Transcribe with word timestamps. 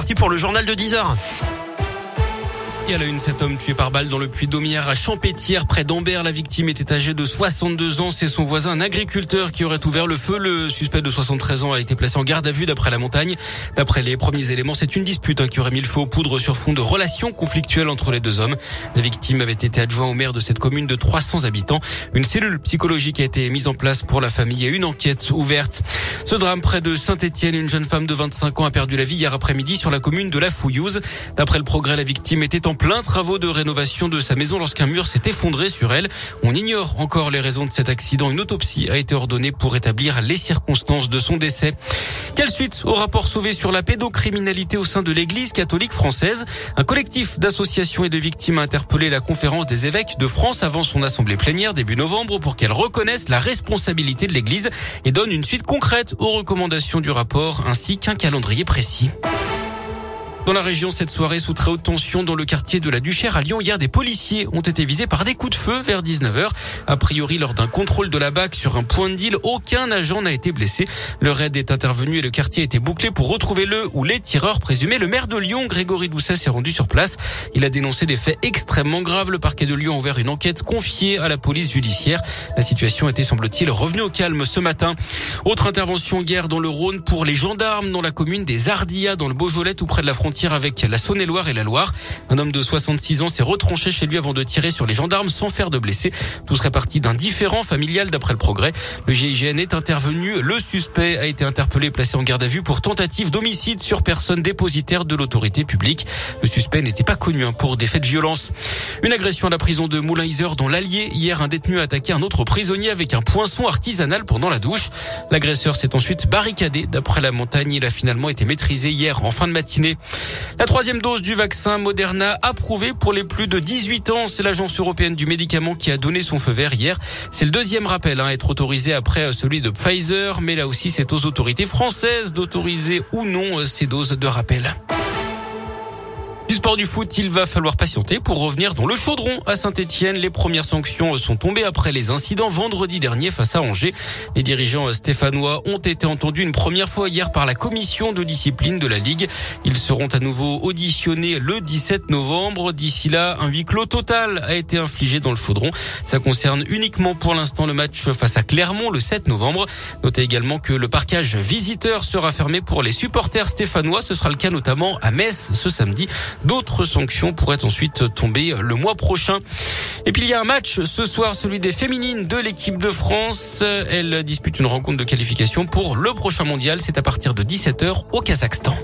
parti 0.00 0.14
pour 0.14 0.30
le 0.30 0.38
journal 0.38 0.64
de 0.64 0.72
10 0.72 0.94
heures. 0.94 1.14
Et 2.90 2.94
à 2.94 2.98
la 2.98 3.04
une, 3.04 3.20
cet 3.20 3.40
homme 3.40 3.56
tué 3.56 3.72
par 3.72 3.92
balle 3.92 4.08
dans 4.08 4.18
le 4.18 4.26
puits 4.26 4.48
d'Aumière 4.48 4.88
à 4.88 4.96
Champétière, 4.96 5.68
près 5.68 5.84
d'Ambert. 5.84 6.24
La 6.24 6.32
victime 6.32 6.68
était 6.68 6.92
âgée 6.92 7.14
de 7.14 7.24
62 7.24 8.00
ans. 8.00 8.10
C'est 8.10 8.26
son 8.26 8.42
voisin, 8.42 8.72
un 8.72 8.80
agriculteur, 8.80 9.52
qui 9.52 9.62
aurait 9.62 9.86
ouvert 9.86 10.08
le 10.08 10.16
feu. 10.16 10.38
Le 10.38 10.68
suspect 10.68 11.00
de 11.00 11.08
73 11.08 11.62
ans 11.62 11.72
a 11.72 11.78
été 11.78 11.94
placé 11.94 12.18
en 12.18 12.24
garde 12.24 12.48
à 12.48 12.50
vue 12.50 12.66
d'après 12.66 12.90
la 12.90 12.98
montagne. 12.98 13.36
D'après 13.76 14.02
les 14.02 14.16
premiers 14.16 14.50
éléments, 14.50 14.74
c'est 14.74 14.96
une 14.96 15.04
dispute 15.04 15.40
hein, 15.40 15.46
qui 15.46 15.60
aurait 15.60 15.70
mis 15.70 15.80
le 15.80 15.86
feu 15.86 16.00
aux 16.00 16.06
poudres 16.06 16.40
sur 16.40 16.56
fond 16.56 16.72
de 16.72 16.80
relations 16.80 17.30
conflictuelles 17.30 17.88
entre 17.88 18.10
les 18.10 18.18
deux 18.18 18.40
hommes. 18.40 18.56
La 18.96 19.02
victime 19.02 19.40
avait 19.40 19.52
été 19.52 19.80
adjoint 19.80 20.08
au 20.08 20.14
maire 20.14 20.32
de 20.32 20.40
cette 20.40 20.58
commune 20.58 20.88
de 20.88 20.96
300 20.96 21.44
habitants. 21.44 21.80
Une 22.14 22.24
cellule 22.24 22.58
psychologique 22.58 23.20
a 23.20 23.24
été 23.24 23.48
mise 23.50 23.68
en 23.68 23.74
place 23.74 24.02
pour 24.02 24.20
la 24.20 24.30
famille 24.30 24.66
et 24.66 24.68
une 24.68 24.84
enquête 24.84 25.30
ouverte. 25.30 25.82
Ce 26.24 26.34
drame 26.34 26.60
près 26.60 26.80
de 26.80 26.96
Saint-Étienne, 26.96 27.54
une 27.54 27.68
jeune 27.68 27.84
femme 27.84 28.08
de 28.08 28.14
25 28.14 28.58
ans 28.58 28.64
a 28.64 28.72
perdu 28.72 28.96
la 28.96 29.04
vie 29.04 29.14
hier 29.14 29.32
après-midi 29.32 29.76
sur 29.76 29.90
la 29.92 30.00
commune 30.00 30.28
de 30.28 30.38
La 30.40 30.50
Fouillouse. 30.50 31.00
D'après 31.36 31.58
le 31.58 31.64
progrès, 31.64 31.94
la 31.94 32.02
victime 32.02 32.42
était 32.42 32.66
en 32.66 32.74
plein 32.80 33.02
travaux 33.02 33.38
de 33.38 33.46
rénovation 33.46 34.08
de 34.08 34.20
sa 34.20 34.34
maison 34.34 34.58
lorsqu'un 34.58 34.86
mur 34.86 35.06
s'est 35.06 35.20
effondré 35.26 35.68
sur 35.68 35.92
elle. 35.92 36.08
On 36.42 36.54
ignore 36.54 36.98
encore 36.98 37.30
les 37.30 37.38
raisons 37.38 37.66
de 37.66 37.72
cet 37.72 37.90
accident. 37.90 38.30
Une 38.30 38.40
autopsie 38.40 38.88
a 38.90 38.96
été 38.96 39.14
ordonnée 39.14 39.52
pour 39.52 39.76
établir 39.76 40.22
les 40.22 40.36
circonstances 40.36 41.10
de 41.10 41.18
son 41.18 41.36
décès. 41.36 41.74
Quelle 42.34 42.50
suite 42.50 42.82
au 42.84 42.94
rapport 42.94 43.28
sauvé 43.28 43.52
sur 43.52 43.70
la 43.70 43.82
pédocriminalité 43.82 44.78
au 44.78 44.84
sein 44.84 45.02
de 45.02 45.12
l'église 45.12 45.52
catholique 45.52 45.92
française? 45.92 46.46
Un 46.76 46.84
collectif 46.84 47.38
d'associations 47.38 48.04
et 48.04 48.08
de 48.08 48.18
victimes 48.18 48.58
a 48.58 48.62
interpellé 48.62 49.10
la 49.10 49.20
conférence 49.20 49.66
des 49.66 49.84
évêques 49.84 50.18
de 50.18 50.26
France 50.26 50.62
avant 50.62 50.82
son 50.82 51.02
assemblée 51.02 51.36
plénière 51.36 51.74
début 51.74 51.96
novembre 51.96 52.38
pour 52.38 52.56
qu'elle 52.56 52.72
reconnaisse 52.72 53.28
la 53.28 53.38
responsabilité 53.38 54.26
de 54.26 54.32
l'église 54.32 54.70
et 55.04 55.12
donne 55.12 55.30
une 55.30 55.44
suite 55.44 55.64
concrète 55.64 56.14
aux 56.18 56.32
recommandations 56.32 57.00
du 57.00 57.10
rapport 57.10 57.64
ainsi 57.66 57.98
qu'un 57.98 58.14
calendrier 58.14 58.64
précis. 58.64 59.10
Dans 60.46 60.54
la 60.54 60.62
région, 60.62 60.90
cette 60.90 61.10
soirée 61.10 61.38
sous 61.38 61.52
très 61.52 61.70
haute 61.70 61.82
tension 61.82 62.24
dans 62.24 62.34
le 62.34 62.44
quartier 62.44 62.80
de 62.80 62.88
la 62.88 62.98
Duchère 62.98 63.36
à 63.36 63.42
Lyon, 63.42 63.60
hier 63.60 63.76
des 63.76 63.88
policiers 63.88 64.48
ont 64.52 64.62
été 64.62 64.84
visés 64.84 65.06
par 65.06 65.24
des 65.24 65.34
coups 65.34 65.56
de 65.56 65.62
feu 65.62 65.80
vers 65.80 66.02
19h. 66.02 66.48
A 66.86 66.96
priori, 66.96 67.36
lors 67.38 67.52
d'un 67.52 67.66
contrôle 67.66 68.08
de 68.08 68.18
la 68.18 68.30
BAC 68.30 68.54
sur 68.54 68.76
un 68.76 68.82
point 68.82 69.10
de 69.10 69.14
deal, 69.14 69.36
aucun 69.42 69.90
agent 69.90 70.22
n'a 70.22 70.32
été 70.32 70.50
blessé. 70.50 70.88
Le 71.20 71.30
raid 71.30 71.56
est 71.56 71.70
intervenu 71.70 72.16
et 72.16 72.22
le 72.22 72.30
quartier 72.30 72.62
a 72.62 72.64
été 72.64 72.78
bouclé 72.78 73.10
pour 73.10 73.28
retrouver 73.28 73.66
le 73.66 73.84
ou 73.92 74.02
les 74.02 74.18
tireurs 74.18 74.60
présumés. 74.60 74.98
Le 74.98 75.08
maire 75.08 75.28
de 75.28 75.36
Lyon, 75.36 75.66
Grégory 75.66 76.08
Doucet, 76.08 76.36
s'est 76.36 76.50
rendu 76.50 76.72
sur 76.72 76.88
place. 76.88 77.18
Il 77.54 77.64
a 77.64 77.70
dénoncé 77.70 78.06
des 78.06 78.16
faits 78.16 78.38
extrêmement 78.42 79.02
graves. 79.02 79.30
Le 79.30 79.38
parquet 79.38 79.66
de 79.66 79.74
Lyon 79.74 79.94
a 79.94 79.98
ouvert 79.98 80.18
une 80.18 80.30
enquête 80.30 80.62
confiée 80.62 81.18
à 81.18 81.28
la 81.28 81.36
police 81.36 81.70
judiciaire. 81.72 82.22
La 82.56 82.62
situation 82.62 83.08
était, 83.10 83.24
semble-t-il, 83.24 83.70
revenue 83.70 84.00
au 84.00 84.10
calme 84.10 84.44
ce 84.46 84.58
matin. 84.58 84.94
Autre 85.44 85.66
intervention 85.66 86.22
guerre 86.22 86.48
dans 86.48 86.60
le 86.60 86.68
Rhône 86.68 87.02
pour 87.02 87.26
les 87.26 87.34
gendarmes 87.34 87.92
dans 87.92 88.02
la 88.02 88.10
commune 88.10 88.44
des 88.44 88.70
Ardillas 88.70 89.16
dans 89.16 89.28
le 89.28 89.34
Beaujolais 89.34 89.74
tout 89.74 89.86
près 89.86 90.02
de 90.02 90.06
la 90.06 90.14
frontière 90.14 90.29
avec 90.52 90.86
la 90.88 90.96
Saône-et-Loire 90.96 91.48
et 91.48 91.52
la 91.52 91.64
Loire. 91.64 91.92
Un 92.28 92.38
homme 92.38 92.52
de 92.52 92.62
66 92.62 93.22
ans 93.22 93.28
s'est 93.28 93.42
retranché 93.42 93.90
chez 93.90 94.06
lui 94.06 94.16
avant 94.16 94.32
de 94.32 94.42
tirer 94.42 94.70
sur 94.70 94.86
les 94.86 94.94
gendarmes 94.94 95.28
sans 95.28 95.48
faire 95.48 95.70
de 95.70 95.78
blessés. 95.78 96.12
Tout 96.46 96.56
serait 96.56 96.70
parti 96.70 97.00
d'un 97.00 97.14
différent 97.14 97.62
familial 97.62 98.10
d'après 98.10 98.32
le 98.32 98.38
progrès. 98.38 98.72
Le 99.06 99.12
GIGN 99.12 99.58
est 99.58 99.74
intervenu. 99.74 100.40
Le 100.40 100.58
suspect 100.60 101.18
a 101.18 101.26
été 101.26 101.44
interpellé 101.44 101.88
et 101.88 101.90
placé 101.90 102.16
en 102.16 102.22
garde 102.22 102.42
à 102.42 102.46
vue 102.46 102.62
pour 102.62 102.80
tentative 102.80 103.30
d'homicide 103.30 103.80
sur 103.82 104.02
personne 104.02 104.40
dépositaire 104.40 105.04
de 105.04 105.14
l'autorité 105.14 105.64
publique. 105.64 106.06
Le 106.42 106.48
suspect 106.48 106.82
n'était 106.82 107.04
pas 107.04 107.16
connu 107.16 107.44
hein, 107.44 107.52
pour 107.52 107.76
des 107.76 107.86
faits 107.86 108.02
de 108.02 108.08
violence. 108.08 108.52
Une 109.02 109.12
agression 109.12 109.48
à 109.48 109.50
la 109.50 109.58
prison 109.58 109.88
de 109.88 109.98
Moulin-Isère 110.00 110.56
dans 110.56 110.68
l'Allier. 110.68 111.10
Hier, 111.12 111.42
un 111.42 111.48
détenu 111.48 111.80
a 111.80 111.82
attaqué 111.82 112.12
un 112.12 112.22
autre 112.22 112.44
prisonnier 112.44 112.90
avec 112.90 113.14
un 113.14 113.22
poinçon 113.22 113.66
artisanal 113.66 114.24
pendant 114.24 114.48
la 114.48 114.58
douche. 114.58 114.90
L'agresseur 115.30 115.76
s'est 115.76 115.94
ensuite 115.94 116.28
barricadé. 116.28 116.86
D'après 116.86 117.20
la 117.20 117.32
montagne, 117.32 117.72
il 117.72 117.84
a 117.84 117.90
finalement 117.90 118.28
été 118.28 118.44
maîtrisé 118.44 118.90
hier 118.90 119.24
en 119.24 119.30
fin 119.30 119.46
de 119.46 119.52
matinée. 119.52 119.96
La 120.58 120.66
troisième 120.66 121.00
dose 121.00 121.22
du 121.22 121.34
vaccin 121.34 121.78
Moderna 121.78 122.38
approuvée 122.42 122.92
pour 122.92 123.12
les 123.12 123.24
plus 123.24 123.46
de 123.46 123.58
18 123.58 124.10
ans. 124.10 124.28
C'est 124.28 124.42
l'agence 124.42 124.78
européenne 124.78 125.14
du 125.14 125.26
médicament 125.26 125.74
qui 125.74 125.90
a 125.90 125.96
donné 125.96 126.22
son 126.22 126.38
feu 126.38 126.52
vert 126.52 126.74
hier. 126.74 126.98
C'est 127.32 127.44
le 127.44 127.50
deuxième 127.50 127.86
rappel 127.86 128.20
hein, 128.20 128.26
à 128.26 128.32
être 128.32 128.50
autorisé 128.50 128.92
après 128.92 129.32
celui 129.32 129.60
de 129.60 129.70
Pfizer. 129.70 130.40
Mais 130.40 130.56
là 130.56 130.66
aussi, 130.66 130.90
c'est 130.90 131.12
aux 131.12 131.24
autorités 131.26 131.66
françaises 131.66 132.32
d'autoriser 132.32 133.02
ou 133.12 133.24
non 133.24 133.64
ces 133.64 133.86
doses 133.86 134.18
de 134.18 134.26
rappel. 134.26 134.74
Sport 136.60 136.76
du 136.76 136.84
foot, 136.84 137.16
il 137.16 137.30
va 137.30 137.46
falloir 137.46 137.74
patienter 137.74 138.20
pour 138.20 138.38
revenir 138.38 138.74
dans 138.74 138.84
le 138.84 138.94
chaudron 138.94 139.40
à 139.46 139.56
Saint-Etienne. 139.56 140.16
Les 140.16 140.28
premières 140.28 140.66
sanctions 140.66 141.16
sont 141.16 141.36
tombées 141.36 141.64
après 141.64 141.90
les 141.90 142.10
incidents 142.10 142.50
vendredi 142.50 143.00
dernier 143.00 143.30
face 143.30 143.56
à 143.56 143.62
Angers. 143.62 143.94
Les 144.36 144.42
dirigeants 144.42 144.92
stéphanois 144.92 145.62
ont 145.64 145.78
été 145.78 146.04
entendus 146.04 146.42
une 146.42 146.52
première 146.52 146.90
fois 146.90 147.08
hier 147.08 147.32
par 147.32 147.46
la 147.46 147.54
commission 147.54 148.12
de 148.12 148.24
discipline 148.24 148.78
de 148.78 148.86
la 148.86 148.98
Ligue. 148.98 149.26
Ils 149.64 149.78
seront 149.78 150.08
à 150.08 150.18
nouveau 150.18 150.58
auditionnés 150.60 151.38
le 151.38 151.62
17 151.62 152.10
novembre. 152.10 152.74
D'ici 152.74 153.08
là, 153.08 153.38
un 153.40 153.48
huis 153.48 153.64
clos 153.64 153.86
total 153.86 154.44
a 154.46 154.54
été 154.54 154.76
infligé 154.76 155.18
dans 155.18 155.30
le 155.30 155.36
chaudron. 155.36 155.70
Ça 156.04 156.18
concerne 156.18 156.62
uniquement 156.68 157.14
pour 157.14 157.34
l'instant 157.34 157.64
le 157.64 157.72
match 157.72 158.10
face 158.10 158.36
à 158.36 158.42
Clermont 158.42 158.90
le 158.90 159.00
7 159.00 159.28
novembre. 159.28 159.64
Notez 160.04 160.20
également 160.20 160.58
que 160.58 160.74
le 160.74 160.88
parquage 160.88 161.36
visiteur 161.36 162.04
sera 162.04 162.32
fermé 162.32 162.60
pour 162.60 162.82
les 162.82 162.92
supporters 162.92 163.48
stéphanois. 163.48 164.02
Ce 164.02 164.14
sera 164.14 164.28
le 164.28 164.36
cas 164.36 164.50
notamment 164.50 164.98
à 165.00 165.10
Metz 165.10 165.52
ce 165.54 165.70
samedi. 165.70 166.06
D'autres 166.50 166.84
sanctions 166.84 167.32
pourraient 167.32 167.64
ensuite 167.64 168.12
tomber 168.12 168.52
le 168.60 168.74
mois 168.74 168.96
prochain. 168.96 169.38
Et 170.04 170.10
puis 170.10 170.22
il 170.22 170.28
y 170.28 170.34
a 170.34 170.40
un 170.40 170.44
match 170.44 170.80
ce 170.82 171.06
soir, 171.06 171.36
celui 171.36 171.60
des 171.60 171.70
féminines 171.70 172.26
de 172.26 172.38
l'équipe 172.38 172.76
de 172.76 172.90
France. 172.90 173.62
Elles 173.62 174.24
disputent 174.24 174.58
une 174.58 174.66
rencontre 174.66 174.96
de 174.96 175.04
qualification 175.04 175.64
pour 175.64 175.94
le 175.94 176.12
prochain 176.12 176.42
mondial. 176.42 176.80
C'est 176.80 176.98
à 176.98 177.02
partir 177.02 177.34
de 177.34 177.44
17h 177.44 178.02
au 178.10 178.20
Kazakhstan. 178.20 178.74